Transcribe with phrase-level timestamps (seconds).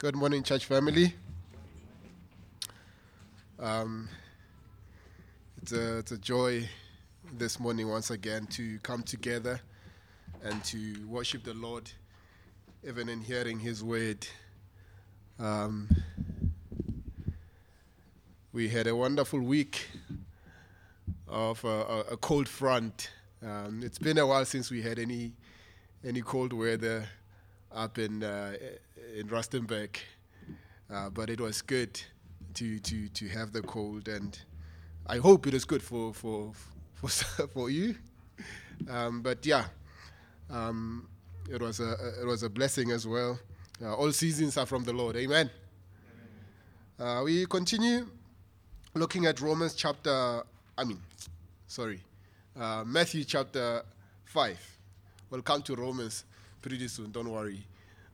[0.00, 1.12] Good morning, church family.
[3.58, 4.08] Um,
[5.60, 6.66] it's, a, it's a joy
[7.36, 9.60] this morning once again to come together
[10.42, 11.90] and to worship the Lord,
[12.82, 14.26] even in hearing His word.
[15.38, 15.86] Um,
[18.54, 19.86] we had a wonderful week
[21.28, 23.10] of a, a cold front.
[23.46, 25.32] Um, it's been a while since we had any
[26.02, 27.06] any cold weather
[27.70, 28.56] up in uh,
[29.16, 29.96] in Rustenburg,
[30.90, 32.00] uh, but it was good
[32.54, 34.38] to to to have the cold, and
[35.06, 36.52] I hope it is good for for
[36.94, 37.08] for
[37.54, 37.96] for you.
[38.88, 39.66] Um, but yeah,
[40.50, 41.08] um,
[41.50, 43.38] it was a it was a blessing as well.
[43.82, 45.16] Uh, all seasons are from the Lord.
[45.16, 45.50] Amen.
[46.98, 48.06] Uh, we continue
[48.94, 50.42] looking at Romans chapter.
[50.76, 51.00] I mean,
[51.66, 52.02] sorry,
[52.58, 53.82] uh, Matthew chapter
[54.24, 54.58] five.
[55.30, 56.24] We'll come to Romans
[56.60, 57.12] pretty soon.
[57.12, 57.64] Don't worry.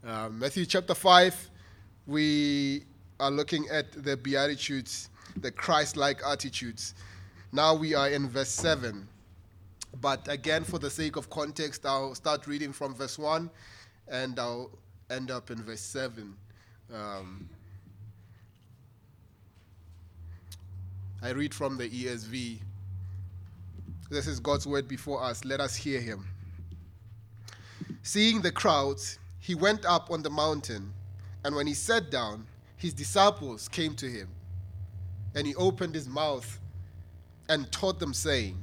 [0.06, 1.51] Uh, Matthew chapter 5,
[2.06, 2.84] we
[3.19, 6.95] are looking at the Beatitudes, the Christ like attitudes.
[7.51, 9.09] Now we are in verse 7.
[10.01, 13.51] But again, for the sake of context, I'll start reading from verse 1
[14.07, 14.71] and I'll
[15.10, 16.37] end up in verse 7.
[16.95, 17.48] Um,
[21.20, 22.59] I read from the ESV.
[24.09, 25.45] This is God's word before us.
[25.45, 26.24] Let us hear him.
[28.04, 30.92] Seeing the crowds, he went up on the mountain,
[31.44, 34.28] and when he sat down, his disciples came to him.
[35.36, 36.58] And he opened his mouth
[37.48, 38.58] and taught them, saying,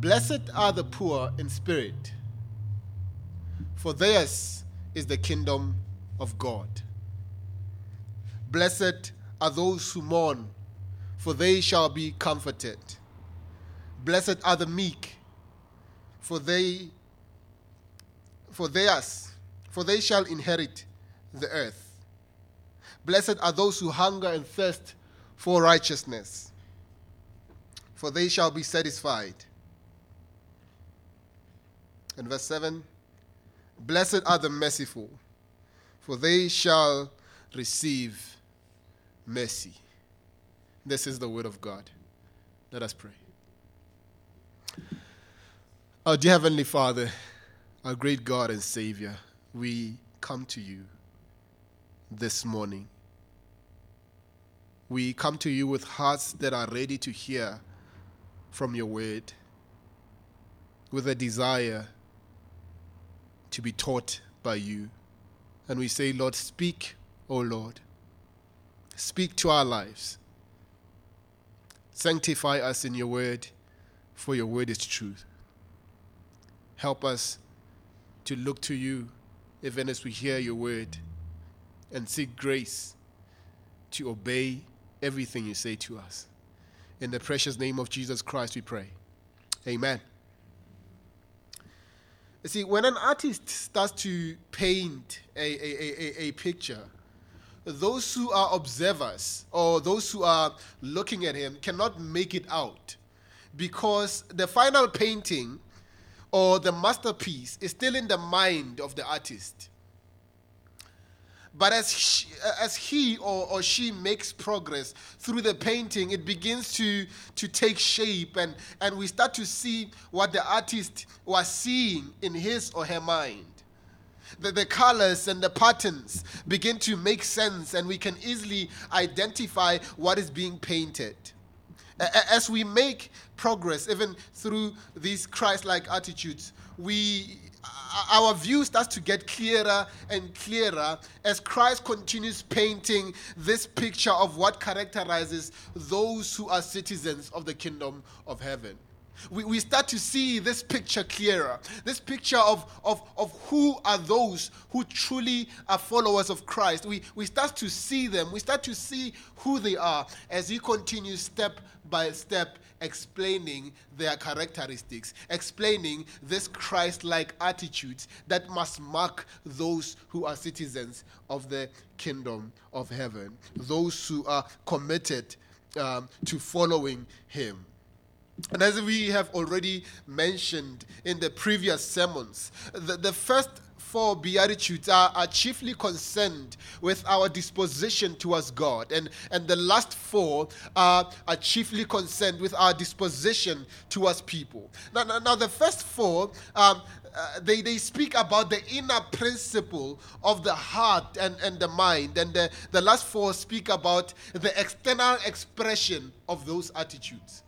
[0.00, 2.12] Blessed are the poor in spirit,
[3.74, 5.76] for theirs is the kingdom
[6.20, 6.68] of God.
[8.50, 10.50] Blessed are those who mourn,
[11.16, 12.76] for they shall be comforted.
[14.04, 15.16] Blessed are the meek,
[16.20, 16.90] for they
[18.54, 19.32] for theirs,
[19.70, 20.84] for they shall inherit
[21.32, 21.90] the earth.
[23.04, 24.94] Blessed are those who hunger and thirst
[25.36, 26.52] for righteousness,
[27.96, 29.34] for they shall be satisfied.
[32.16, 32.82] And verse 7
[33.80, 35.10] Blessed are the merciful,
[36.00, 37.10] for they shall
[37.56, 38.36] receive
[39.26, 39.74] mercy.
[40.86, 41.90] This is the word of God.
[42.70, 43.10] Let us pray.
[46.06, 47.10] Our dear Heavenly Father,
[47.84, 49.14] our great God and Savior,
[49.52, 50.84] we come to you
[52.10, 52.88] this morning.
[54.88, 57.60] We come to you with hearts that are ready to hear
[58.50, 59.34] from your word,
[60.90, 61.88] with a desire
[63.50, 64.88] to be taught by you.
[65.68, 66.96] And we say, Lord, speak,
[67.28, 67.80] O Lord.
[68.96, 70.16] Speak to our lives.
[71.90, 73.48] Sanctify us in your word,
[74.14, 75.24] for your word is truth.
[76.76, 77.38] Help us
[78.24, 79.08] to look to you
[79.62, 80.98] even as we hear your word
[81.92, 82.94] and seek grace
[83.90, 84.60] to obey
[85.02, 86.26] everything you say to us.
[87.00, 88.88] In the precious name of Jesus Christ, we pray.
[89.66, 90.00] Amen.
[92.46, 96.82] See, when an artist starts to paint a, a, a, a, picture,
[97.64, 102.96] those who are observers or those who are looking at him cannot make it out
[103.56, 105.58] because the final painting
[106.34, 109.68] or the masterpiece is still in the mind of the artist.
[111.56, 112.26] But as, she,
[112.60, 117.06] as he or, or she makes progress through the painting, it begins to,
[117.36, 122.34] to take shape, and, and we start to see what the artist was seeing in
[122.34, 123.46] his or her mind.
[124.40, 129.78] The, the colors and the patterns begin to make sense, and we can easily identify
[129.96, 131.14] what is being painted.
[132.00, 137.38] As we make progress, even through these Christ like attitudes, we
[138.12, 144.36] our view starts to get clearer and clearer as Christ continues painting this picture of
[144.36, 148.76] what characterizes those who are citizens of the kingdom of heaven
[149.30, 151.58] we, we start to see this picture clearer.
[151.84, 156.86] This picture of, of, of who are those who truly are followers of Christ.
[156.86, 158.32] We, we start to see them.
[158.32, 161.60] We start to see who they are as he continues step
[161.90, 170.26] by step explaining their characteristics, explaining this Christ like attitudes that must mark those who
[170.26, 175.36] are citizens of the kingdom of heaven, those who are committed
[175.78, 177.64] um, to following him.
[178.50, 183.60] And as we have already mentioned in the previous sermons, the, the first
[183.94, 188.90] four Beatitudes are, are, chiefly concerned with our disposition towards God.
[188.90, 194.68] And, and the last four are, are chiefly concerned with our disposition towards people.
[194.92, 196.82] Now, now, now the first four, um,
[197.16, 202.18] uh, they, they speak about the inner principle of the heart and, and the mind.
[202.18, 207.44] And the, the last four speak about the external expression of those attitudes.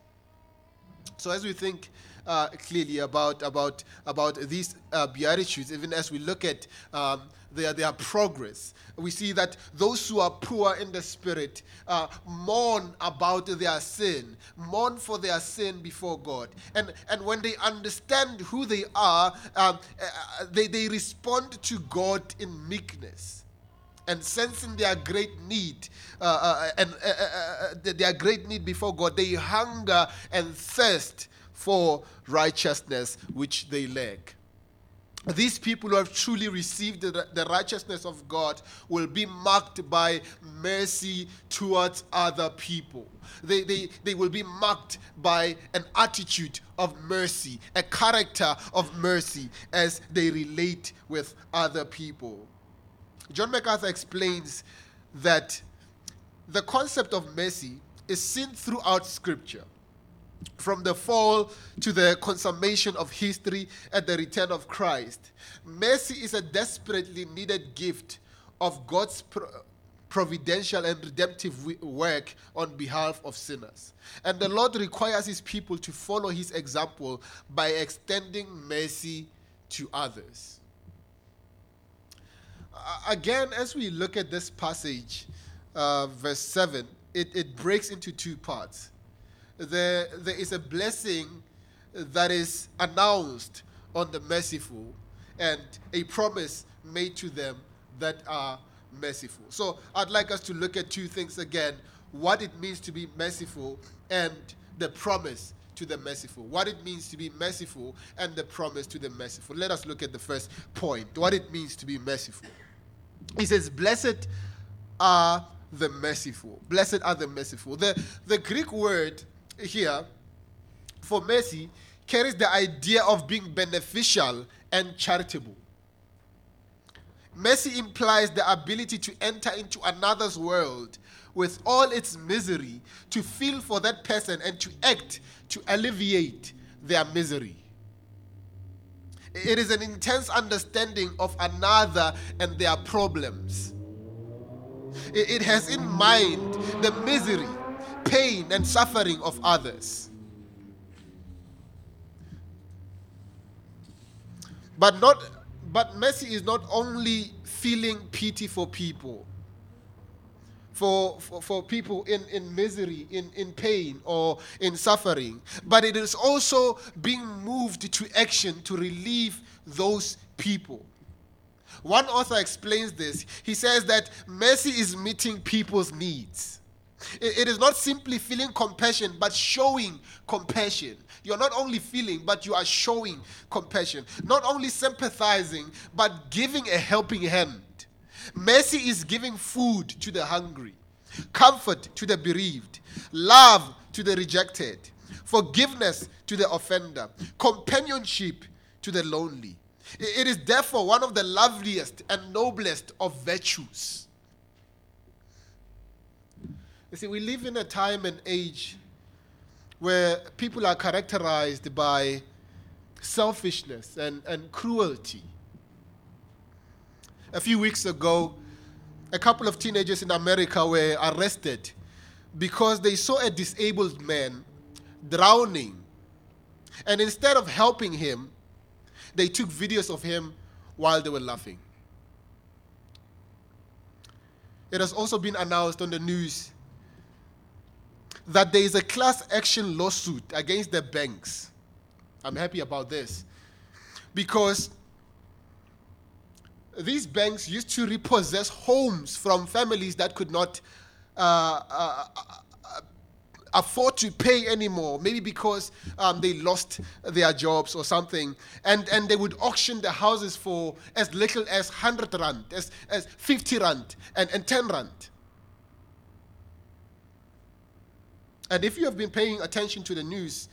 [1.17, 1.91] So as we think
[2.27, 7.23] uh, clearly about, about, about these uh, beatitudes, even as we look at um,
[7.53, 8.75] their, their progress.
[8.97, 14.37] We see that those who are poor in the spirit uh, mourn about their sin,
[14.57, 16.49] mourn for their sin before God.
[16.75, 22.23] And, and when they understand who they are, um, uh, they, they respond to God
[22.39, 23.46] in meekness
[24.09, 25.89] and sensing their great need
[26.21, 31.29] uh, uh, and uh, uh, uh their great need before God, they hunger and thirst
[31.53, 34.37] for righteousness which they lack
[35.35, 40.21] these people who have truly received the, the, righteousness of God will be marked by
[40.41, 43.07] mercy towards other people.
[43.43, 49.49] They, they, they will be marked by an attitude of mercy, a character of mercy
[49.73, 52.47] as they relate with other people.
[53.33, 54.65] John MacArthur explains
[55.15, 55.61] that
[56.49, 59.65] the concept of mercy is seen throughout Scripture
[60.59, 61.51] from the fall
[61.81, 65.33] to the consummation of history at the return of Christ.
[65.65, 68.19] Mercy is a desperately needed gift
[68.61, 69.25] of God's
[70.09, 73.93] providential and redemptive work on behalf of sinners.
[74.25, 79.27] And the Lord requires his people to follow his example by extending mercy
[79.71, 80.61] to others.
[83.09, 85.27] Again, as we look at this passage,
[85.75, 88.91] uh, verse 7, it, it breaks into two parts
[89.59, 91.27] there, there is a blessing
[91.93, 93.63] that is announced
[93.95, 94.93] on the merciful
[95.39, 95.61] and
[95.93, 97.57] a promise made to them
[97.99, 98.59] that are
[99.01, 99.45] merciful.
[99.49, 101.75] So I'd like us to look at two things again
[102.13, 103.79] what it means to be merciful
[104.11, 104.33] and
[104.79, 106.45] the promise to the merciful.
[106.45, 109.57] What it means to be merciful and the promise to the merciful.
[109.57, 112.49] Let us look at the first point what it means to be merciful.
[113.39, 114.29] He says, Blessed
[114.99, 116.61] are the merciful.
[116.69, 117.77] Blessed are the merciful.
[117.77, 119.23] The, the Greek word
[119.59, 120.05] here
[121.03, 121.71] for mercy
[122.07, 125.57] carries the idea of being beneficial and charitable.
[127.35, 130.99] Mercy implies the ability to enter into another's world
[131.35, 132.81] with all its misery,
[133.11, 135.21] to feel for that person and to act
[135.51, 137.57] to alleviate their misery.
[139.45, 143.75] It is an intense understanding of another and their problems.
[145.13, 147.47] It has in mind the misery
[148.05, 150.11] pain and suffering of others.
[154.79, 155.23] But not
[155.73, 159.27] but mercy is not only feeling pity for people,
[160.77, 165.97] for, for, for, people in, in misery, in, in pain, or in suffering, but it
[165.97, 170.85] is also being moved to action to relieve those people.
[171.83, 173.25] One author explains this.
[173.43, 176.61] He says that mercy is meeting people's needs.
[177.23, 180.97] It is not simply feeling compassion, but showing compassion.
[181.25, 184.05] You're not only feeling, but you are showing compassion.
[184.25, 187.63] Not only sympathizing, but giving a helping hand.
[188.35, 190.75] Mercy is giving food to the hungry,
[191.33, 192.81] comfort to the bereaved,
[193.13, 194.79] love to the rejected,
[195.25, 197.09] forgiveness to the offender,
[197.39, 198.45] companionship
[198.83, 199.57] to the lonely.
[199.99, 204.09] It is therefore one of the loveliest and noblest of virtues.
[206.91, 208.77] You see, we live in a time and age
[209.79, 212.23] where people are characterized by
[213.01, 215.23] selfishness and, and cruelty.
[217.33, 218.35] A few weeks ago,
[219.13, 221.71] a couple of teenagers in America were arrested
[222.39, 224.45] because they saw a disabled man
[225.09, 225.77] drowning.
[226.87, 228.31] And instead of helping him,
[229.15, 230.35] they took videos of him
[230.77, 231.59] while they were laughing.
[234.71, 236.51] It has also been announced on the news
[238.29, 241.51] that there is a class action lawsuit against the banks.
[242.25, 243.25] I'm happy about this
[244.15, 244.71] because
[246.79, 250.61] these banks used to repossess homes from families that could not
[251.17, 252.81] uh, uh, uh,
[253.55, 258.37] afford to pay anymore, maybe because um, they lost their jobs or something.
[258.65, 263.07] And, and they would auction the houses for as little as 100 rand, as, as
[263.07, 265.09] 50 rand, and, and 10 rand.
[268.51, 270.49] And if you have been paying attention to the news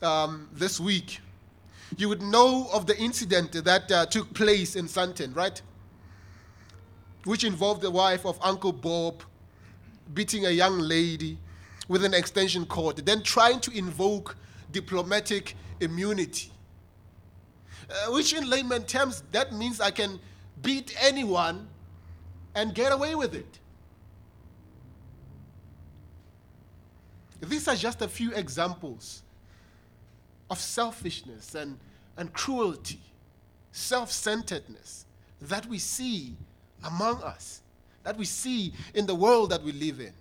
[0.00, 1.20] um, this week,
[1.96, 5.60] you would know of the incident that uh, took place in Sandton, right?
[7.24, 9.22] Which involved the wife of Uncle Bob
[10.14, 11.38] beating a young lady
[11.88, 14.36] with an extension cord, then trying to invoke
[14.70, 16.52] diplomatic immunity.
[17.88, 20.20] uh, which in layman terms, that means I can
[20.62, 21.68] beat anyone
[22.54, 23.58] and get away with it.
[27.40, 29.22] These are just a few examples
[30.50, 31.78] of selfishness and,
[32.16, 33.00] and cruelty,
[33.72, 35.06] self centeredness
[35.42, 36.34] that we see
[36.84, 37.62] among us,
[38.04, 40.12] that we see in the world that we live in.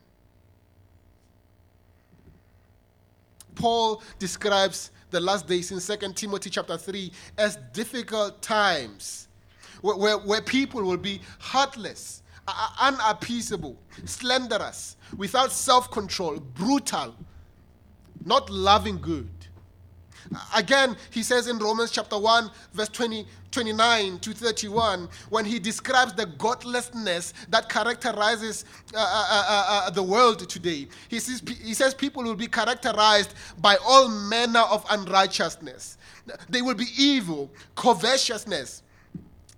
[3.55, 9.27] Paul describes the last days in 2 Timothy chapter 3 as difficult times
[9.81, 12.21] where, where, where people will be heartless,
[12.79, 17.15] unappeasable, slanderous, without self control, brutal,
[18.25, 19.29] not loving good.
[20.55, 26.13] Again, he says in Romans chapter 1, verse 20, 29 to 31, when he describes
[26.13, 31.93] the godlessness that characterizes uh, uh, uh, uh, the world today, he says, he says
[31.93, 35.97] people will be characterized by all manner of unrighteousness.
[36.49, 38.83] They will be evil, covetousness,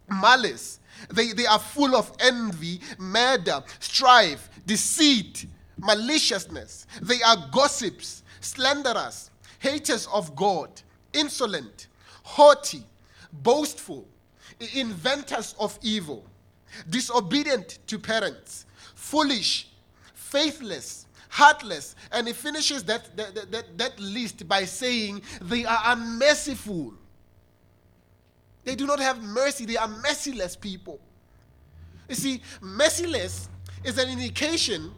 [0.10, 0.80] malice.
[1.14, 5.46] They, they are full of envy, murder, strife, deceit,
[5.78, 6.86] maliciousness.
[7.02, 10.70] They are gossips, slanderers, haters of God,
[11.14, 11.88] insolent,
[12.24, 12.84] haughty,
[13.32, 14.08] boastful,
[14.74, 16.26] inventors of evil,
[16.90, 19.70] disobedient to parents, foolish,
[20.14, 21.96] faithless, heartless.
[22.12, 26.94] And he finishes that, that, that, that list by saying they are unmerciful.
[28.64, 31.00] They do not have mercy, they are merciless people.
[32.08, 33.50] You see, merciless
[33.84, 34.92] is an indication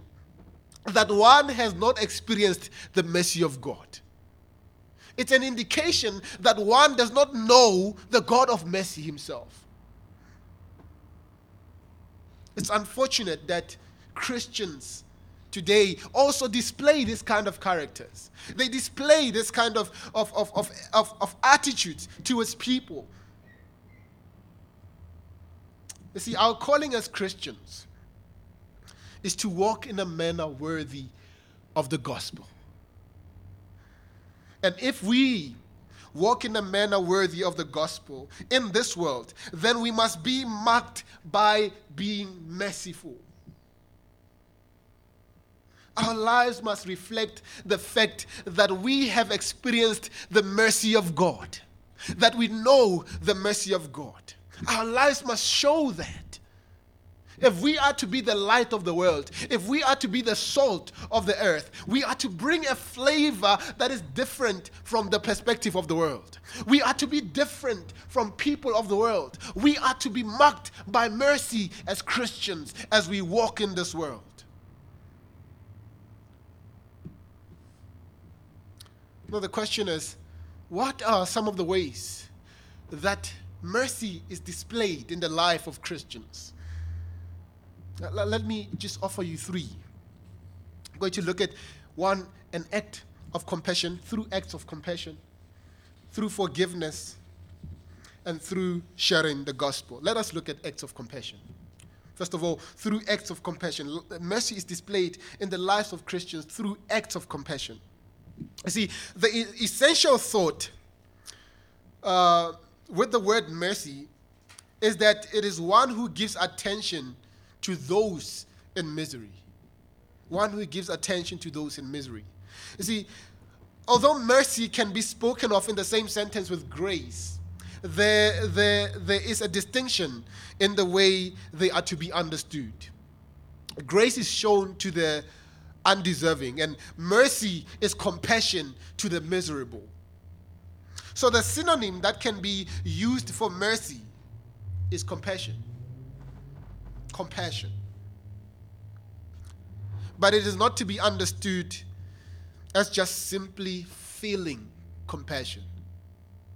[0.85, 3.99] that one has not experienced the mercy of God.
[5.17, 9.65] It's an indication that one does not know the God of mercy himself.
[12.55, 13.75] It's unfortunate that
[14.13, 15.03] Christians
[15.51, 18.31] today also display this kind of characters.
[18.55, 23.07] They display this kind of, of, of, of, of, of attitudes towards people.
[26.13, 27.87] You see, our calling as Christians
[29.23, 31.05] is to walk in a manner worthy
[31.75, 32.47] of the gospel.
[34.63, 35.55] And if we
[36.13, 40.45] walk in a manner worthy of the gospel in this world, then we must be
[40.45, 43.15] marked by being merciful.
[45.97, 51.57] Our lives must reflect the fact that we have experienced the mercy of God,
[52.15, 54.33] that we know the mercy of God.
[54.67, 56.30] Our lives must show that
[57.41, 60.21] if we are to be the light of the world, if we are to be
[60.21, 65.09] the salt of the earth, we are to bring a flavor that is different from
[65.09, 66.39] the perspective of the world.
[66.67, 69.37] We are to be different from people of the world.
[69.55, 74.23] We are to be marked by mercy as Christians as we walk in this world.
[79.29, 80.17] Now, the question is
[80.67, 82.29] what are some of the ways
[82.91, 83.31] that
[83.61, 86.53] mercy is displayed in the life of Christians?
[88.09, 89.69] Let me just offer you three.
[90.93, 91.51] I'm going to look at
[91.95, 93.03] one, an act
[93.33, 95.17] of compassion, through acts of compassion,
[96.11, 97.17] through forgiveness,
[98.25, 99.99] and through sharing the gospel.
[100.01, 101.37] Let us look at acts of compassion.
[102.15, 103.99] First of all, through acts of compassion.
[104.19, 107.79] Mercy is displayed in the lives of Christians through acts of compassion.
[108.65, 109.27] You see, the
[109.61, 110.69] essential thought
[112.03, 112.53] uh,
[112.89, 114.07] with the word mercy
[114.81, 117.15] is that it is one who gives attention
[117.61, 119.31] to those in misery.
[120.29, 122.23] One who gives attention to those in misery.
[122.77, 123.07] You see,
[123.87, 127.39] although mercy can be spoken of in the same sentence with grace,
[127.81, 130.23] there, there, there is a distinction
[130.59, 132.73] in the way they are to be understood.
[133.85, 135.23] Grace is shown to the
[135.85, 139.83] undeserving, and mercy is compassion to the miserable.
[141.13, 144.01] So, the synonym that can be used for mercy
[144.91, 145.55] is compassion
[147.21, 147.71] compassion.
[150.17, 151.75] But it is not to be understood
[152.73, 154.67] as just simply feeling
[155.07, 155.63] compassion.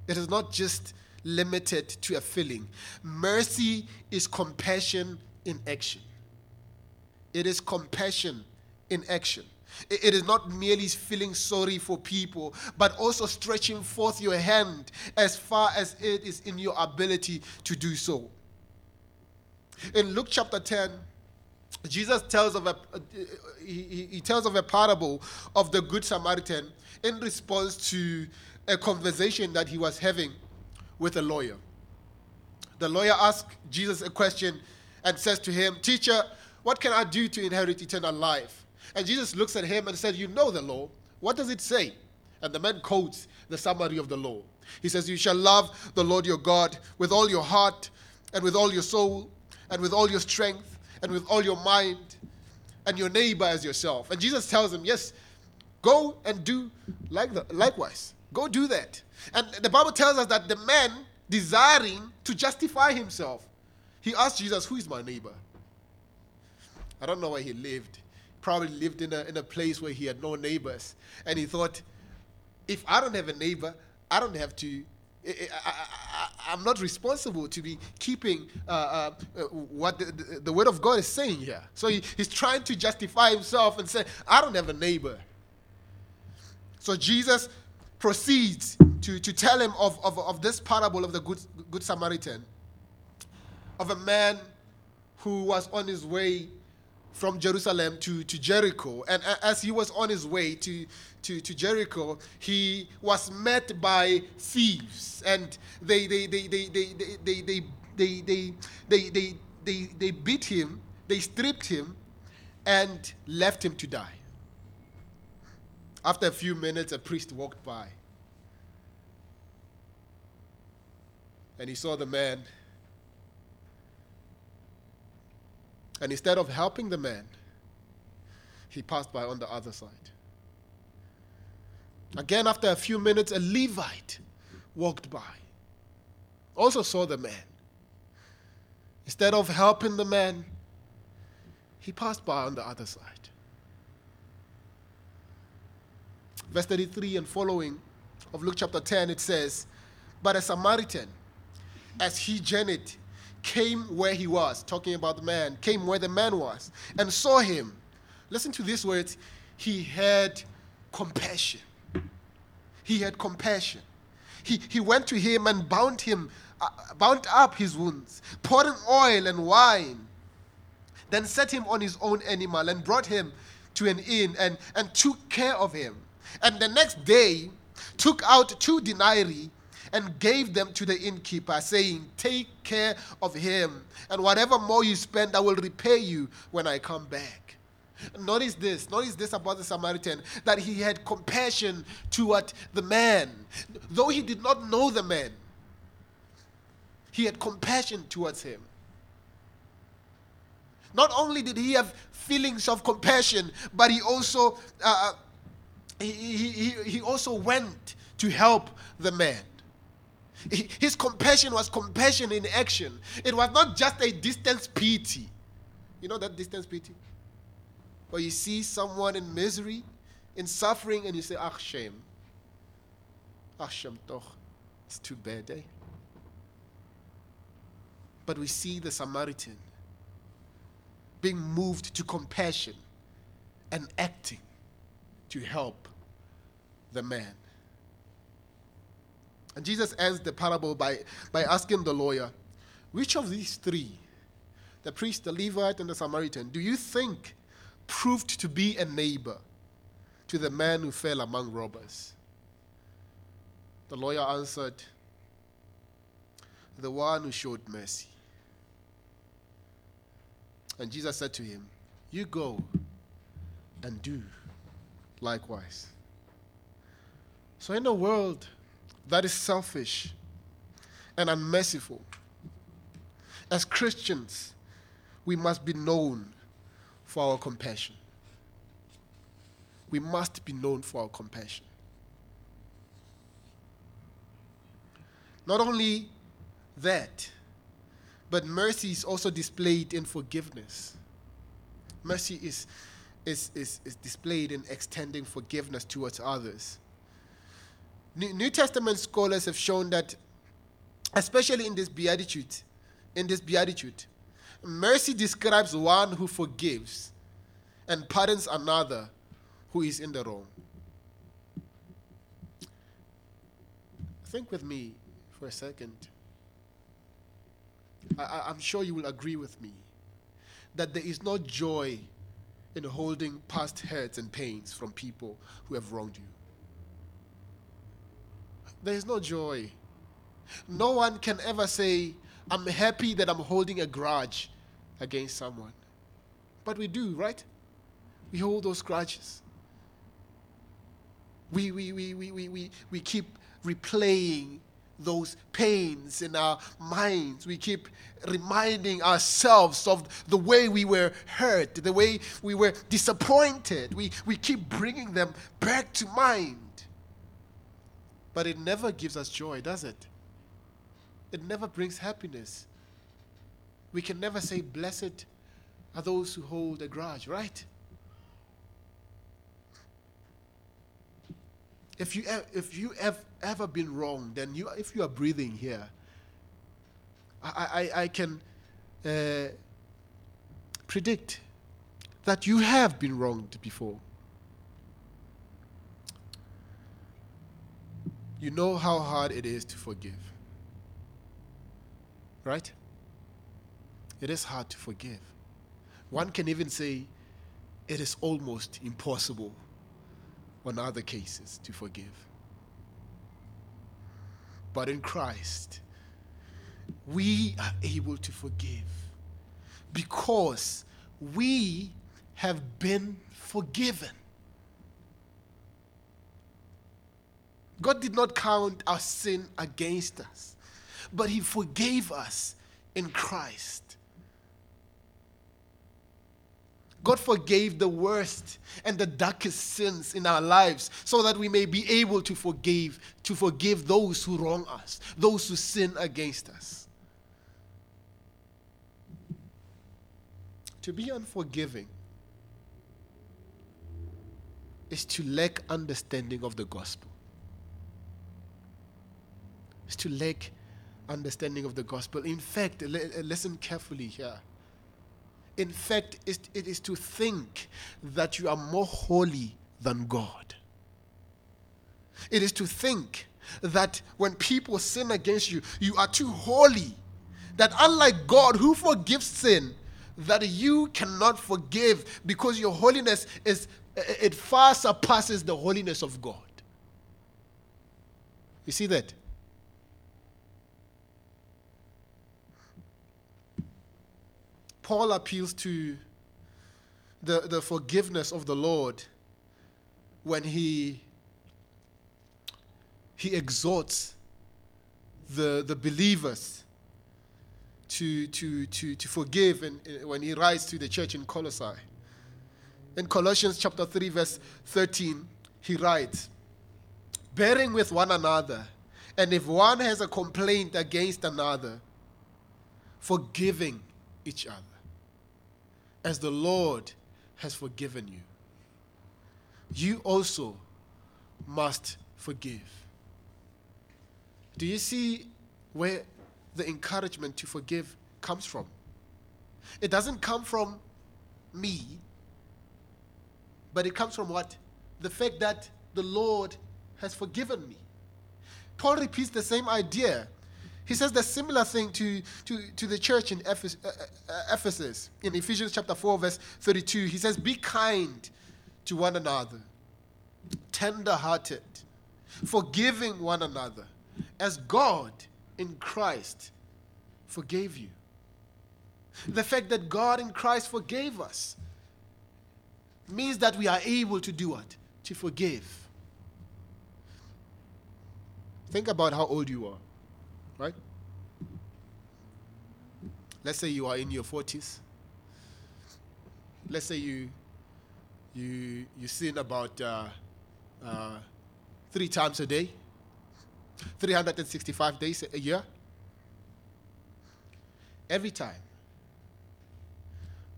[0.08, 0.94] It is not just
[1.24, 2.68] limited to a feeling.
[3.04, 6.02] Mercy is compassion in action.
[7.34, 8.44] It is compassion
[8.90, 9.44] in action.
[9.90, 15.36] It is not merely feeling sorry for people, but also stretching forth your hand as
[15.38, 18.30] far as it is in your ability to do so.
[19.94, 20.92] In Luke chapter 10,
[21.88, 22.76] Jesus tells of a
[23.64, 25.22] he, he tells of a parable
[25.56, 26.72] of the good Samaritan
[27.04, 28.28] in response to
[28.68, 30.32] a conversation that he was having
[31.00, 31.56] with a lawyer.
[32.80, 34.60] The lawyer asks Jesus a question
[35.04, 36.24] and says to him, Teacher,
[36.64, 38.66] what can I do to inherit eternal life?
[38.96, 40.90] And Jesus looks at him and said, You know the law.
[41.20, 41.94] What does it say?
[42.42, 44.42] And the man quotes the summary of the law.
[44.82, 47.90] He says, You shall love the Lord your God with all your heart,
[48.34, 49.30] and with all your soul,
[49.70, 52.16] and with all your strength, and with all your mind,
[52.86, 54.12] and your neighbor as yourself.
[54.12, 55.14] And Jesus tells him, Yes,
[55.82, 56.70] go and do
[57.10, 58.14] like the, likewise.
[58.34, 59.02] Go do that.
[59.34, 60.92] And the Bible tells us that the man
[61.30, 63.48] desiring to justify himself,
[64.02, 65.34] he asked Jesus, Who is my neighbor?
[67.02, 68.00] I don't know where he lived.
[68.42, 70.96] Probably lived in a, in a place where he had no neighbors.
[71.26, 71.82] And he thought,
[72.68, 73.74] if I don't have a neighbor,
[74.10, 74.84] I don't have to.
[76.54, 80.82] Am not responsible to be keeping uh, uh, uh, what the, the, the, word of
[80.82, 81.62] God is saying here.
[81.74, 85.18] So he, he's trying to justify himself and say, I don't have a neighbor.
[86.80, 87.50] So Jesus
[88.00, 91.40] proceeds to, to tell him of, of, of this parable of the good,
[91.72, 92.46] good Samaritan,
[93.80, 94.38] of a man
[95.18, 96.48] who was on his way
[97.16, 99.04] from Jerusalem to, to Jericho.
[99.08, 100.86] And as he was on his way to,
[101.24, 105.24] to, to Jericho, he was met by thieves.
[105.26, 107.42] And they, they, they, they, they, they, they,
[107.96, 108.54] they,
[108.90, 111.96] they, they, they, they, beat him, they stripped him,
[112.66, 114.14] and left him to die.
[116.04, 117.88] After a few minutes, a priest walked by.
[121.60, 122.44] And he saw the man
[126.02, 127.26] And instead of helping the man,
[128.70, 129.90] he passed by on the other side.
[132.18, 134.20] Again, after a few minutes, a Levite
[134.76, 135.20] walked by,
[136.56, 137.34] also saw the man.
[139.06, 140.44] Instead of helping the man,
[141.80, 143.02] he passed by on the other side.
[146.52, 147.80] Verse 33 and following
[148.34, 149.68] of Luke chapter 10, it says,
[150.24, 151.08] But a Samaritan,
[152.00, 152.92] as he journeyed,
[153.46, 157.38] came where he was, talking about the man, came where the man was, and saw
[157.38, 157.74] him.
[158.32, 159.18] Listen to these words.
[159.56, 160.42] He had
[160.92, 161.62] compassion.
[162.84, 163.82] He had compassion.
[164.42, 169.28] He, he went to him and bound him, uh, bound up his wounds, poured oil
[169.28, 170.08] and wine,
[171.12, 173.32] then set him on his own animal and brought him
[173.76, 175.96] to an inn and, and took care of him.
[176.42, 177.52] And the next day
[177.98, 179.52] took out two denarii
[179.96, 184.94] and gave them to the innkeeper, saying, Take care of him, and whatever more you
[184.94, 187.56] spend, I will repay you when I come back.
[188.20, 193.32] Notice this, notice this about the Samaritan that he had compassion toward the man.
[193.90, 195.32] Though he did not know the man,
[197.14, 198.62] he had compassion towards him.
[200.94, 205.14] Not only did he have feelings of compassion, but he also uh, uh
[206.04, 209.42] he, he, he also went to help the man.
[210.52, 213.00] His compassion was compassion in action.
[213.24, 215.30] It was not just a distance pity.
[216.02, 216.94] You know that distance pity?
[218.10, 219.84] Where you see someone in misery,
[220.36, 222.02] in suffering, and you say, Ah, shame.
[223.60, 224.36] Ah, shame, toch.
[224.88, 225.62] It's too bad, eh?
[228.26, 229.58] But we see the Samaritan
[231.22, 232.76] being moved to compassion
[233.72, 234.40] and acting
[235.30, 235.88] to help
[236.92, 237.34] the man.
[239.56, 241.00] And Jesus ends the parable by,
[241.32, 242.30] by asking the lawyer,
[242.92, 243.92] which of these three,
[244.84, 247.36] the priest, the Levite, and the Samaritan, do you think
[247.88, 249.38] proved to be a neighbor
[250.28, 252.14] to the man who fell among robbers?
[253.90, 254.76] The lawyer answered,
[256.80, 258.08] The one who showed mercy.
[260.80, 261.66] And Jesus said to him,
[262.12, 262.62] You go
[263.84, 264.22] and do
[265.22, 265.88] likewise.
[267.60, 268.48] So, in a world
[269.08, 270.14] that is selfish
[271.18, 272.02] and unmerciful.
[273.52, 274.54] As Christians,
[275.26, 276.34] we must be known
[277.06, 277.96] for our compassion.
[279.90, 281.66] We must be known for our compassion.
[285.46, 286.10] Not only
[286.78, 287.30] that,
[288.32, 290.98] but mercy is also displayed in forgiveness.
[292.04, 292.66] Mercy is,
[293.26, 296.80] is, is, is displayed in extending forgiveness towards others.
[298.16, 300.16] New Testament scholars have shown that,
[301.14, 302.56] especially in this beatitude,
[303.14, 304.06] in this beatitude,
[304.64, 307.12] mercy describes one who forgives
[307.88, 309.10] and pardons another
[309.72, 310.48] who is in the wrong.
[314.26, 314.94] Think with me
[315.32, 315.96] for a second.
[318.18, 319.74] I, am sure you will agree with me
[320.76, 322.00] that there is no joy
[322.76, 326.35] in holding past hurts and pains from people who have wronged you
[328.86, 329.70] there is no joy.
[330.68, 332.14] No one can ever say,
[332.50, 334.50] I'm happy that I'm holding a grudge
[335.00, 335.74] against someone.
[336.64, 337.44] But we do, right?
[338.32, 339.42] We hold those grudges.
[341.52, 343.26] We, we, we, we, we, we, we keep
[343.66, 344.60] replaying
[345.00, 347.46] those pains in our minds.
[347.46, 347.90] We keep
[348.28, 353.94] reminding ourselves of the way we were hurt, the way we were disappointed.
[353.94, 356.65] We, we keep bringing them back to mind.
[358.36, 359.96] But it never gives us joy, does it?
[361.32, 362.68] It never brings happiness.
[363.94, 365.26] We can never say, Blessed
[365.96, 367.64] are those who hold a grudge, right?
[371.98, 375.88] If you, if you have ever been wrong, then you, if you are breathing here,
[377.42, 378.42] I, I, I can
[379.06, 379.48] uh,
[380.88, 381.40] predict
[382.26, 383.98] that you have been wronged before.
[388.40, 390.34] You know how hard it is to forgive.
[392.44, 392.72] Right?
[394.22, 395.20] It is hard to forgive.
[396.10, 397.06] One can even say
[397.88, 399.52] it is almost impossible
[400.66, 402.06] on other cases to forgive.
[404.74, 405.80] But in Christ,
[407.08, 408.84] we are able to forgive
[409.94, 410.86] because
[411.34, 411.92] we
[412.36, 414.10] have been forgiven.
[417.82, 420.56] God did not count our sin against us,
[421.12, 422.56] but He forgave us
[422.96, 423.98] in Christ.
[427.06, 431.66] God forgave the worst and the darkest sins in our lives so that we may
[431.66, 436.88] be able to forgive to forgive those who wrong us, those who sin against us.
[440.82, 441.88] To be unforgiving
[444.90, 447.10] is to lack understanding of the gospel.
[449.88, 450.52] Is to lack
[451.08, 452.24] understanding of the gospel.
[452.24, 452.88] In fact, uh,
[453.22, 454.40] listen carefully here
[455.58, 457.70] in fact, it is to think
[458.04, 460.56] that you are more holy than God.
[462.30, 463.28] It is to think
[463.62, 466.96] that when people sin against you, you are too holy.
[467.58, 469.74] That unlike God, who forgives sin,
[470.18, 473.68] that you cannot forgive because your holiness is
[473.98, 476.36] uh, it far surpasses the holiness of God.
[478.66, 479.14] You see that?
[484.86, 485.98] Paul appeals to
[487.24, 489.04] the, the forgiveness of the Lord
[490.24, 491.02] when he,
[493.16, 494.14] he exhorts
[495.32, 496.64] the, the believers
[497.88, 501.82] to, to, to, to forgive and, when he writes to the church in Colossae.
[502.96, 505.28] In Colossians chapter 3, verse 13,
[505.62, 506.30] he writes,
[507.34, 508.68] Bearing with one another,
[509.18, 511.82] and if one has a complaint against another,
[513.00, 513.82] forgiving
[514.26, 514.75] each other
[516.06, 516.92] as the Lord
[517.38, 518.20] has forgiven you,
[519.74, 520.56] you also
[521.48, 522.62] must forgive.
[524.56, 525.26] Do you see
[525.74, 526.04] where
[526.56, 528.68] the encouragement to forgive comes from?
[529.82, 530.80] It doesn't come from
[531.52, 531.82] me,
[533.74, 534.56] but it comes from what?
[535.02, 536.56] The fact that the Lord
[536.98, 537.78] has forgiven me.
[538.78, 540.28] Paul repeats the same idea
[540.86, 543.90] he says the similar thing to, to, to the church in uh, uh,
[544.54, 547.06] Ephesus, in Ephesians chapter 4, verse 32.
[547.06, 548.30] He says, Be kind
[548.86, 549.62] to one another,
[550.72, 551.64] tender hearted,
[552.46, 553.88] forgiving one another,
[554.40, 555.12] as God
[555.58, 556.52] in Christ
[557.26, 557.90] forgave you.
[559.28, 561.58] The fact that God in Christ forgave us
[563.10, 564.76] means that we are able to do what?
[565.06, 565.64] To forgive.
[568.70, 569.78] Think about how old you are
[570.58, 570.74] right?
[573.44, 574.80] Let's say you are in your 40s.
[576.70, 577.30] Let's say you
[578.34, 580.06] you you sin about uh,
[580.84, 581.18] uh,
[581.92, 582.70] three times a day,
[584.00, 585.64] 365 days a year.
[588.10, 588.62] Every time,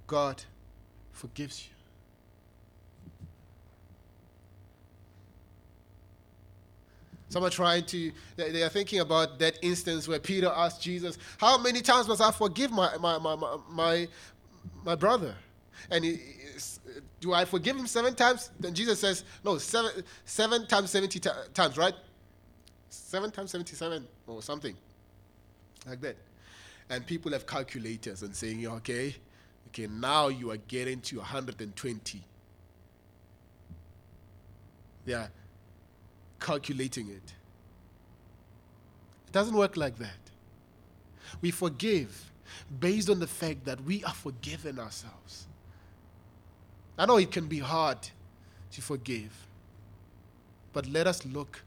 [0.08, 0.44] God
[1.12, 1.77] forgives you.
[7.30, 11.58] Some are trying to, they are thinking about that instance where Peter asked Jesus, How
[11.58, 13.36] many times must I forgive my, my, my,
[13.70, 14.08] my,
[14.86, 15.36] my brother?
[15.92, 16.20] And he,
[17.20, 18.52] do I forgive him seven times?
[18.60, 19.92] Then Jesus says, No, seven,
[20.24, 21.94] seven times 70 t- times, right?
[22.90, 24.76] Seven times 77 or something
[25.86, 26.16] like that.
[26.90, 29.16] And people have calculators and saying, Okay,
[29.68, 32.24] okay, now you are getting to 120.
[35.06, 35.28] Yeah
[36.40, 37.34] calculating it.
[39.28, 40.10] It doesn't work like that.
[41.42, 42.32] We forgive
[42.80, 45.48] based on the fact that we are forgiven ourselves.
[46.98, 47.98] I know it can be hard
[48.72, 49.32] to forgive,
[50.74, 51.62] but let us look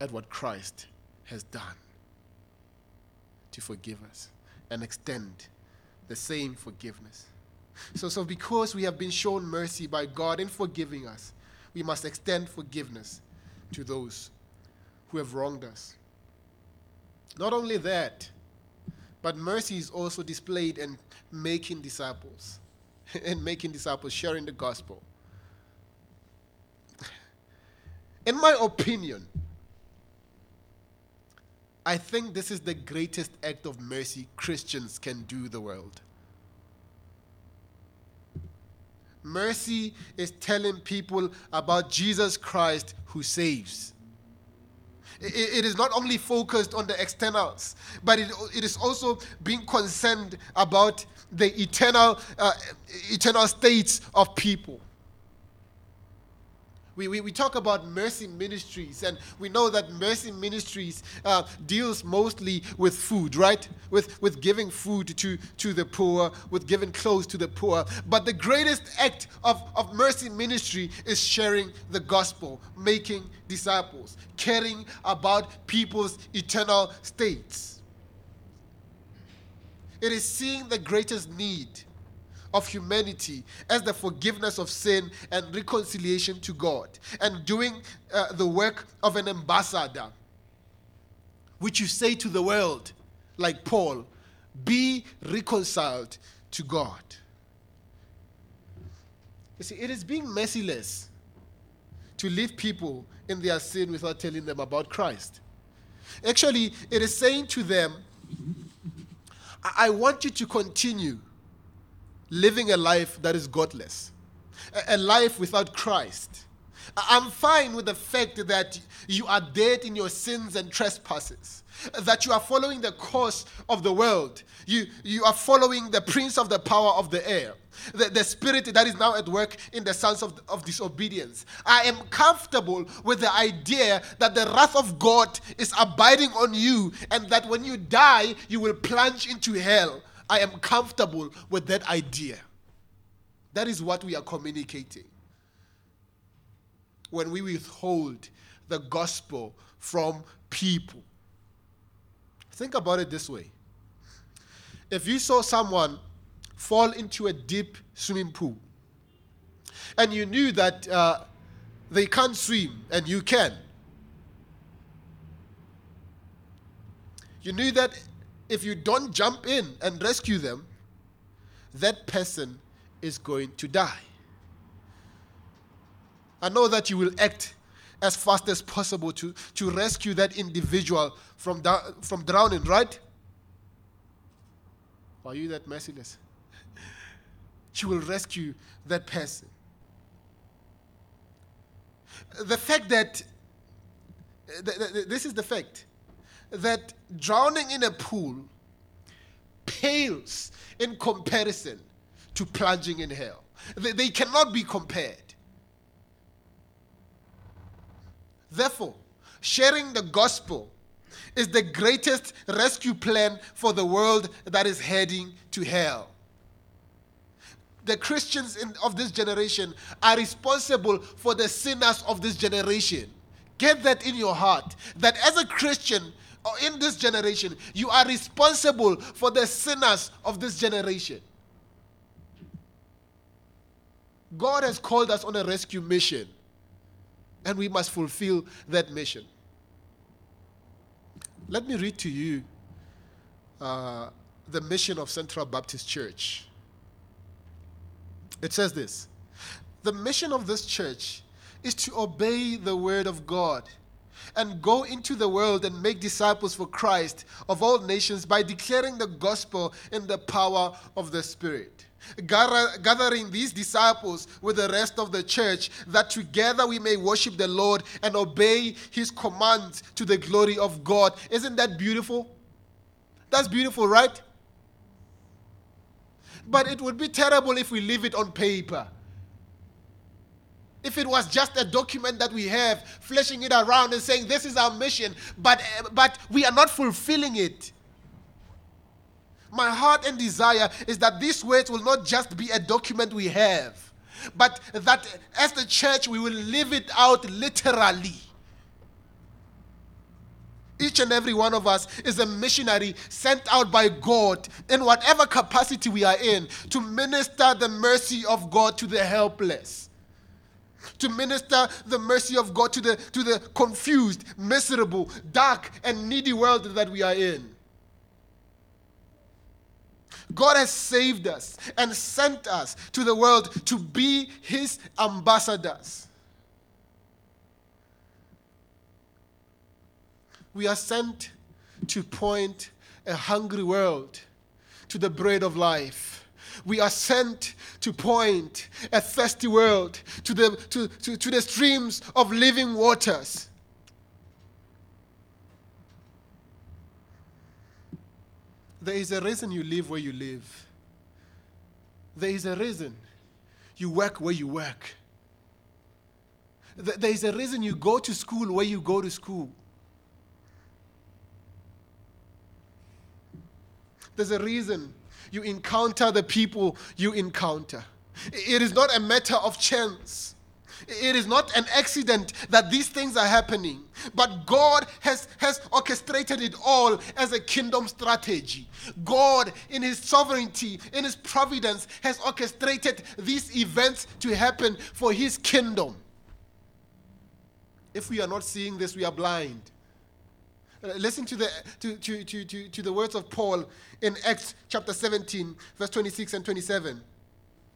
[0.00, 0.86] at what Christ
[1.24, 1.62] has done
[3.52, 4.28] to forgive us
[4.70, 5.48] and extend
[6.08, 7.26] the same forgiveness.
[7.94, 11.32] So, so because we have been shown mercy by God in forgiving us,
[11.74, 13.20] we must extend forgiveness
[13.72, 14.30] to those
[15.08, 15.94] who have wronged us.
[17.38, 18.28] Not only that,
[19.22, 20.98] but mercy is also displayed in
[21.30, 22.58] making disciples,
[23.24, 25.02] in making disciples, sharing the gospel.
[28.26, 29.26] In my opinion,
[31.86, 36.02] I think this is the greatest act of mercy Christians can do the world.
[39.28, 43.92] Mercy is telling people about Jesus Christ who saves.
[45.20, 50.38] It is not only focused on the externals, but it, it is also being concerned
[50.54, 52.52] about the eternal, uh,
[53.10, 54.80] eternal states of people.
[56.98, 62.02] We, we, we talk about mercy ministries, and we know that mercy ministries uh, deals
[62.02, 63.68] mostly with food, right?
[63.90, 67.84] With, with giving food to, to the poor, with giving clothes to the poor.
[68.08, 74.84] But the greatest act of, of mercy ministry is sharing the gospel, making disciples, caring
[75.04, 77.80] about people's eternal states.
[80.00, 81.68] It is seeing the greatest need
[82.54, 86.88] of humanity as the forgiveness of sin and reconciliation to God,
[87.20, 87.82] and doing
[88.12, 90.06] uh, the work of an ambassador,
[91.58, 92.92] which you say to the world,
[93.36, 94.06] like Paul,
[94.64, 96.18] be reconciled
[96.52, 97.02] to God.
[99.58, 101.08] You see, it is being merciless
[102.16, 105.40] to leave people in their sin without telling them about Christ.
[106.26, 107.92] Actually, it is saying to them,
[109.76, 111.18] I want you to continue
[112.30, 114.12] living a life that is godless,
[114.88, 116.44] a, life without Christ.
[116.96, 121.62] I'm fine with the fact that you are dead in your sins and trespasses,
[122.02, 126.38] that you are following the course of the world, you, you are following the prince
[126.38, 127.54] of the power of the air,
[127.94, 131.46] the, the spirit that is now at work in the sons of, of disobedience.
[131.64, 136.92] I am comfortable with the idea that the wrath of God is abiding on you
[137.10, 140.02] and that when you die, you will plunge into hell.
[140.30, 142.38] I am comfortable with that idea.
[143.54, 145.04] That is what we are communicating.
[147.10, 148.28] When we withhold
[148.68, 151.02] the gospel from people.
[152.52, 153.50] Think about it this way.
[154.90, 155.98] If you saw someone
[156.56, 158.56] fall into a deep swimming pool
[159.96, 161.20] and you knew that uh,
[161.90, 163.52] they can't swim and you can,
[167.42, 167.98] you knew that
[168.48, 170.66] if you don't jump in and rescue them,
[171.74, 172.58] that person
[173.02, 173.98] is going to die.
[176.40, 177.54] I know that you will act
[178.00, 181.62] as fast as possible to, to rescue that individual from,
[182.00, 182.98] from drowning, right?
[185.24, 186.16] Are you that merciless?
[187.74, 188.54] you will rescue
[188.86, 189.48] that person.
[192.40, 193.22] The fact that,
[194.64, 195.84] this is the fact
[196.50, 198.36] that drowning in a pool
[199.66, 201.80] pales in comparison
[202.34, 203.44] to plunging in hell.
[203.76, 205.16] They, they cannot be compared.
[208.50, 208.94] Therefore,
[209.40, 210.70] sharing the gospel
[211.36, 216.10] is the greatest rescue plan for the world that is heading to hell.
[217.84, 223.10] The Christians in, of this generation are responsible for the sinners of this generation.
[223.56, 224.76] Get that in your heart.
[224.96, 226.12] That as a Christian,
[226.64, 231.20] in this generation, you are responsible for the sinners of this generation.
[234.36, 236.28] God has called us on a rescue mission,
[237.44, 239.24] and we must fulfill that mission.
[241.48, 242.42] Let me read to you
[243.60, 244.10] uh,
[244.48, 246.46] the mission of Central Baptist Church.
[248.42, 249.08] It says this
[249.82, 251.22] The mission of this church
[251.62, 253.64] is to obey the word of God
[254.36, 258.98] and go into the world and make disciples for Christ of all nations by declaring
[258.98, 261.86] the gospel in the power of the Spirit.
[262.26, 267.36] Gather, gathering these disciples with the rest of the church, that together we may worship
[267.36, 271.14] the Lord and obey his commands to the glory of God.
[271.30, 272.34] Isn't that beautiful?
[273.30, 274.20] That's beautiful, right?
[276.46, 278.88] But it would be terrible if we leave it on paper.
[280.84, 284.44] If it was just a document that we have, fleshing it around and saying, This
[284.44, 287.72] is our mission, but, eh, but we are not fulfilling it.
[289.50, 293.26] My heart and desire is that these words will not just be a document we
[293.28, 293.92] have,
[294.36, 295.06] but that
[295.38, 298.14] as the church we will live it out literally.
[300.80, 305.26] Each and every one of us is a missionary sent out by God in whatever
[305.26, 309.87] capacity we are in to minister the mercy of God to the helpless.
[310.98, 316.32] To minister the mercy of God to the, to the confused, miserable, dark, and needy
[316.32, 317.54] world that we are in.
[320.34, 326.06] God has saved us and sent us to the world to be His ambassadors.
[330.54, 331.30] We are sent
[331.88, 332.70] to point
[333.06, 334.20] a hungry world
[334.88, 336.27] to the bread of life.
[336.64, 342.02] We are sent to point a thirsty world to the, to, to, to the streams
[342.14, 343.48] of living waters.
[348.80, 350.66] There is a reason you live where you live.
[352.16, 352.96] There is a reason
[353.76, 354.94] you work where you work.
[356.76, 359.50] There is a reason you go to school where you go to school.
[364.14, 364.92] There's a reason
[365.30, 367.84] you encounter the people you encounter.
[368.32, 370.34] It is not a matter of chance.
[370.86, 373.82] It is not an accident that these things are happening,
[374.14, 378.68] but God has, has orchestrated it all as a kingdom strategy.
[379.04, 385.36] God, in His sovereignty, in His providence, has orchestrated these events to happen for His
[385.38, 385.96] kingdom.
[387.92, 389.60] If we are not seeing this, we are blind.
[390.82, 391.48] Listen to the,
[391.80, 393.64] to, to, to, to, to the words of Paul
[394.00, 397.00] in Acts chapter 17, verse 26 and 27.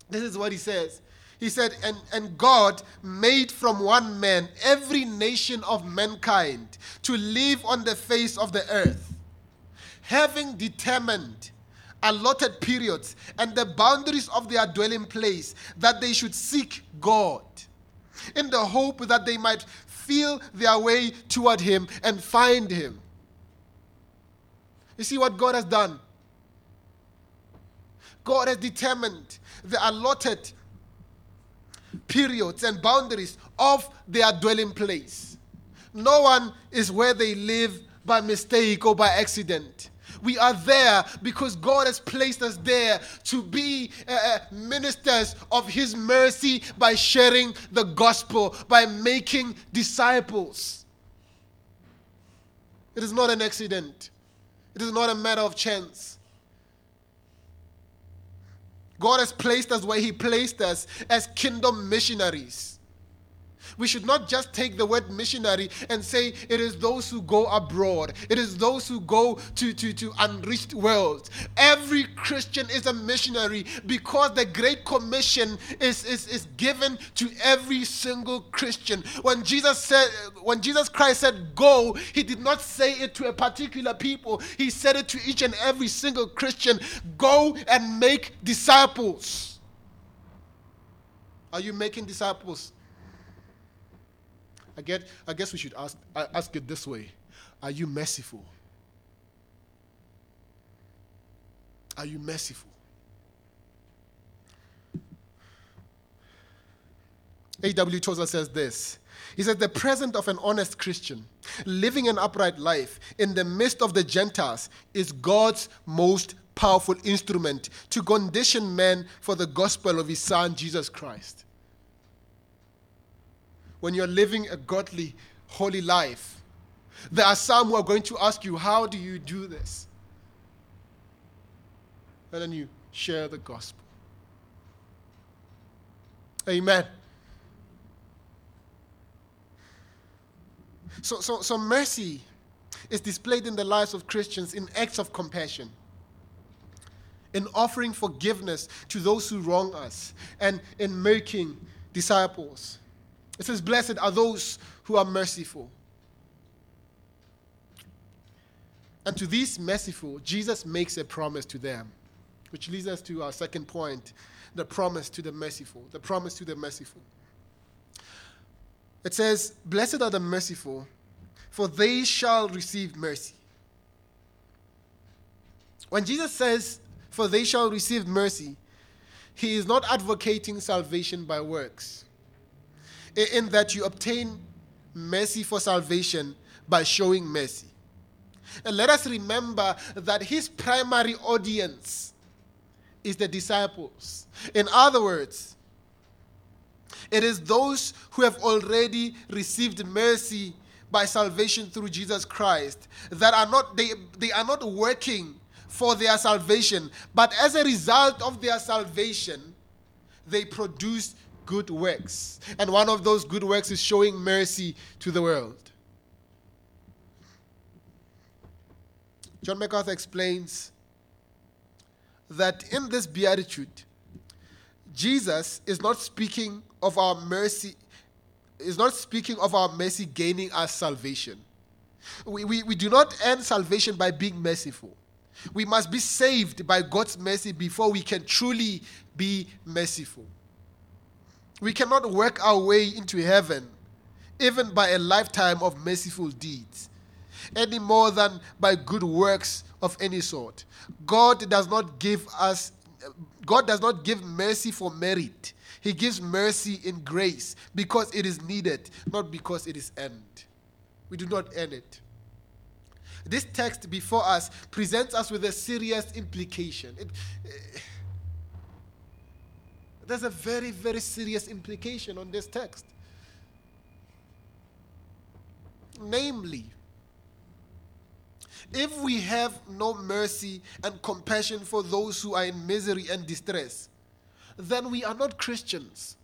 [0.09, 1.01] This is what he says.
[1.41, 7.65] He said, and, and God made from one man every nation of mankind to live
[7.65, 9.13] on the face of the earth,
[10.03, 11.51] having determined
[12.05, 17.43] allotted periods and the boundaries of their dwelling place, that they should seek God,
[18.37, 19.65] in the hope that they might
[20.13, 23.01] feel their way toward Him and find Him.
[24.99, 25.99] You see what God has done?
[28.25, 30.53] God has determined the allotted
[32.09, 35.39] periods and boundaries of their dwelling place.
[35.95, 39.91] No one is where they live by mistake or by accident.
[40.23, 45.69] We are there because God has placed us there to be uh, uh, ministers of
[45.69, 50.87] His mercy by sharing the gospel, by making disciples.
[52.95, 54.11] It is not an accident,
[54.75, 56.19] it is not a matter of chance.
[59.01, 62.72] God has placed us where He placed us as kingdom missionaries.
[63.79, 67.47] We should not just take the word missionary and say it is those who go
[67.47, 71.31] abroad, it is those who go to, to, to unreached worlds.
[71.57, 77.85] Every Christian is a missionary because the Great Commission is, is, is given to every
[77.85, 79.03] single Christian.
[79.23, 80.09] When Jesus said,
[80.43, 84.71] when Jesus Christ said go, he did not say it to a particular people, he
[84.71, 86.79] said it to each and every single Christian
[87.17, 89.61] go and make disciples.
[91.53, 92.73] Are you making disciples?
[94.77, 97.09] I, get, I guess we should ask, ask it this way
[97.63, 98.45] Are you merciful?
[101.97, 102.71] Are you merciful?
[107.63, 108.01] A.W.
[108.01, 108.99] Tozer says this.
[109.37, 111.27] He says, The presence of an honest Christian
[111.65, 117.69] living an upright life in the midst of the Gentiles is God's most powerful instrument
[117.91, 121.45] to condition men for the gospel of his Son, Jesus Christ
[123.83, 125.13] when you're living a godly,
[125.49, 126.41] holy life.
[127.11, 129.89] There are some who are going to ask you, How do you do this?
[132.31, 133.83] And then you share the gospel.
[136.49, 136.87] Amen.
[141.03, 142.21] So, so, so mercy
[142.89, 145.69] is displayed in the lives of Christians in acts of compassion,
[147.35, 151.57] in offering forgiveness to those who wrong us, and in making
[151.93, 152.79] disciples.
[153.39, 155.71] It says, Blessed are those who are merciful.
[159.05, 161.91] And to these merciful, Jesus makes a promise to them,
[162.51, 164.13] which leads us to our second point
[164.55, 165.83] the promise to the merciful.
[165.91, 167.01] The promise to the merciful.
[169.05, 170.87] It says, Blessed are the merciful,
[171.51, 173.35] for they shall receive mercy.
[175.89, 176.81] When Jesus says,
[177.11, 178.57] For they shall receive mercy,
[179.35, 182.05] he is not advocating salvation by works
[183.17, 184.39] in that you obtain
[184.95, 186.35] mercy for salvation
[186.69, 187.67] by showing mercy.
[188.65, 192.13] And let us remember that his primary audience
[193.03, 194.27] is the disciples.
[194.55, 195.57] In other words,
[197.11, 200.55] it is those who have already received mercy
[200.91, 205.35] by salvation through Jesus Christ that are not they, they are not working
[205.69, 209.55] for their salvation, but as a result of their salvation,
[210.27, 211.15] they produce
[211.47, 212.41] good works.
[212.59, 215.71] And one of those good works is showing mercy to the world.
[219.43, 220.71] John MacArthur explains
[222.31, 223.83] that in this beatitude,
[224.95, 227.75] Jesus is not speaking of our mercy,
[228.59, 231.39] is not speaking of our mercy gaining us salvation.
[232.27, 234.97] We, we, we do not earn salvation by being merciful.
[235.55, 238.83] We must be saved by God's mercy before we can truly
[239.17, 240.27] be merciful.
[241.63, 243.69] We cannot work our way into heaven,
[244.41, 246.91] even by a lifetime of merciful deeds,
[247.55, 250.65] any more than by good works of any sort.
[251.07, 252.73] God does not give us
[253.47, 255.53] God does not give mercy for merit.
[255.81, 260.45] He gives mercy in grace because it is needed, not because it is earned.
[261.11, 262.01] We do not earn it.
[263.25, 266.97] This text before us presents us with a serious implication.
[266.99, 267.09] It,
[267.45, 267.79] uh,
[270.07, 272.85] there's a very, very serious implication on this text.
[276.01, 276.65] Namely,
[278.73, 283.89] if we have no mercy and compassion for those who are in misery and distress,
[284.57, 286.17] then we are not Christians.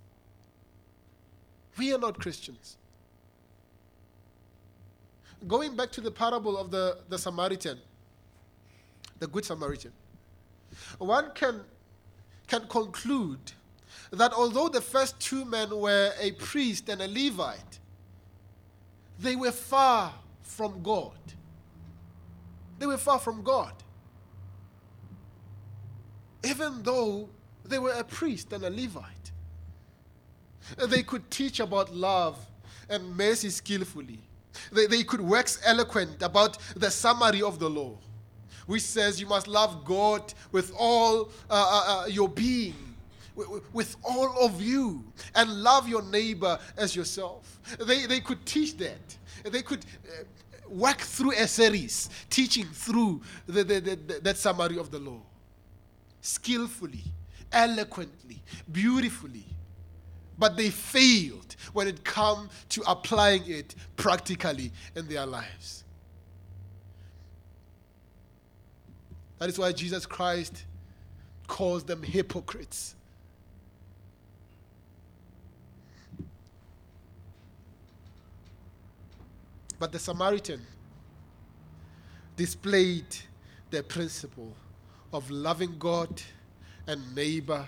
[1.76, 2.76] We are not Christians.
[5.46, 7.78] Going back to the parable of the, the Samaritan,
[9.20, 9.92] the Good Samaritan,
[10.98, 11.60] one can,
[12.48, 13.52] can conclude
[14.10, 17.78] that although the first two men were a priest and a Levite,
[19.18, 21.12] they were far from God.
[22.78, 23.72] They were far from God.
[26.44, 27.28] Even though
[27.64, 29.32] they were a priest and a Levite,
[30.76, 32.38] they could teach about love
[32.88, 34.20] and mercy skillfully.
[34.72, 37.96] They, they could wax eloquent about the summary of the law,
[38.66, 42.74] which says you must love God with all uh, uh, uh your being,
[43.72, 47.60] with, all of you, and love your neighbor as yourself.
[47.86, 49.16] They, they could teach that.
[49.44, 50.24] They could uh,
[50.68, 55.20] work through a series teaching through the, the, the, that summary of the law
[56.20, 57.04] skillfully,
[57.52, 59.44] eloquently, beautifully.
[60.38, 65.84] But they failed when it come to applying it practically in their lives.
[69.38, 70.64] That is why Jesus Christ
[71.46, 72.94] calls them hypocrites.
[79.78, 80.60] But the Samaritan
[82.36, 83.06] displayed
[83.70, 84.54] the principle
[85.12, 86.22] of loving God
[86.86, 87.66] and neighbor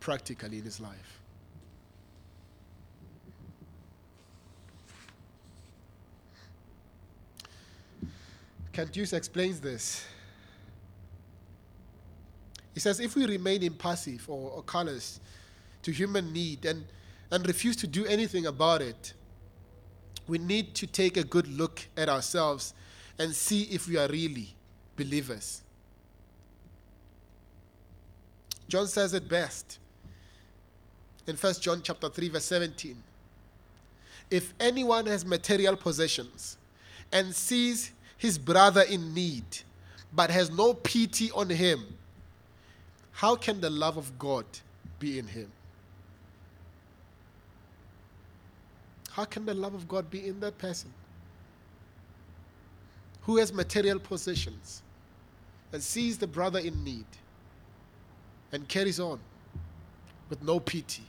[0.00, 1.18] practically in his life.
[8.92, 10.04] Hughes explains this.
[12.74, 15.18] He says, if we remain impassive or, or callous
[15.82, 16.84] to human need and,
[17.32, 19.14] and refuse to do anything about it,
[20.28, 22.74] we need to take a good look at ourselves
[23.18, 24.54] and see if we are really
[24.94, 25.62] believers.
[28.68, 29.78] John says it best
[31.26, 33.02] in 1 John chapter 3 verse 17.
[34.30, 36.58] If anyone has material possessions
[37.10, 39.44] and sees his brother in need
[40.12, 41.82] but has no pity on him,
[43.12, 44.44] how can the love of God
[44.98, 45.50] be in him?
[49.18, 50.92] How can the love of God be in that person?
[53.22, 54.80] Who has material possessions
[55.72, 57.04] and sees the brother in need
[58.52, 59.18] and carries on
[60.30, 61.02] with no pity,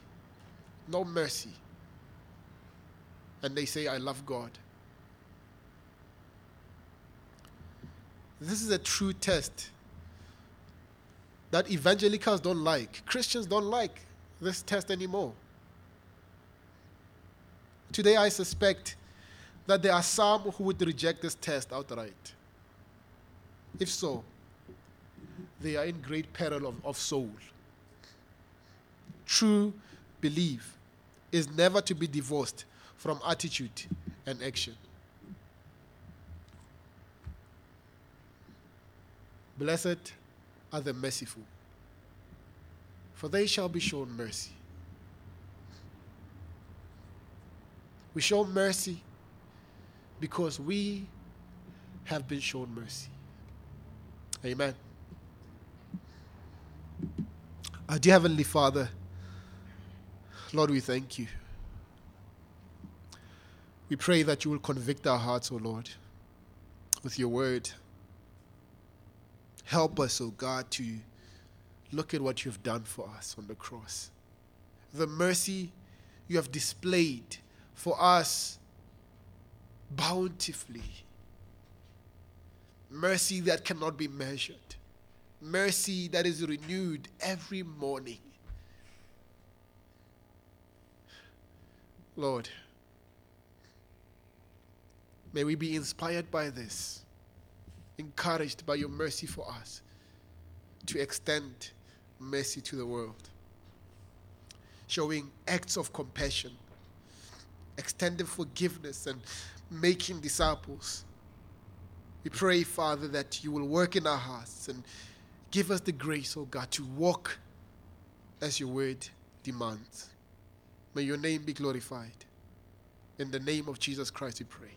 [0.88, 1.52] no mercy,
[3.44, 4.50] and they say, I love God.
[8.40, 9.70] This is a true test
[11.52, 13.06] that evangelicals don't like.
[13.06, 14.00] Christians don't like
[14.40, 15.32] this test anymore.
[17.92, 18.96] Today, I suspect
[19.66, 22.34] that there are some who would reject this test outright.
[23.78, 24.24] If so,
[25.60, 27.30] they are in great peril of, of soul.
[29.26, 29.72] True
[30.20, 30.76] belief
[31.32, 32.64] is never to be divorced
[32.96, 33.86] from attitude
[34.26, 34.74] and action.
[39.56, 40.12] Blessed
[40.72, 41.42] are the merciful,
[43.14, 44.52] for they shall be shown mercy.
[48.12, 49.00] We show mercy
[50.18, 51.06] because we
[52.04, 53.08] have been shown mercy.
[54.44, 54.74] Amen.
[57.88, 58.88] Our dear Heavenly Father,
[60.52, 61.26] Lord, we thank you.
[63.88, 65.90] We pray that you will convict our hearts, O Lord,
[67.02, 67.70] with your word.
[69.64, 70.84] Help us, O God, to
[71.92, 74.10] look at what you've done for us on the cross.
[74.94, 75.70] The mercy
[76.28, 77.38] you have displayed
[77.80, 78.58] for us
[79.92, 80.82] bountifully.
[82.90, 84.56] Mercy that cannot be measured.
[85.40, 88.18] Mercy that is renewed every morning.
[92.16, 92.50] Lord,
[95.32, 97.02] may we be inspired by this,
[97.96, 99.80] encouraged by your mercy for us
[100.84, 101.70] to extend
[102.18, 103.30] mercy to the world,
[104.86, 106.52] showing acts of compassion,
[107.80, 109.20] extending forgiveness, and
[109.70, 111.04] making disciples.
[112.22, 114.84] We pray, Father, that you will work in our hearts and
[115.50, 117.38] give us the grace, oh God, to walk
[118.40, 119.08] as your word
[119.42, 120.10] demands.
[120.94, 122.24] May your name be glorified.
[123.18, 124.74] In the name of Jesus Christ, we pray.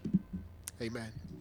[0.82, 1.33] Amen.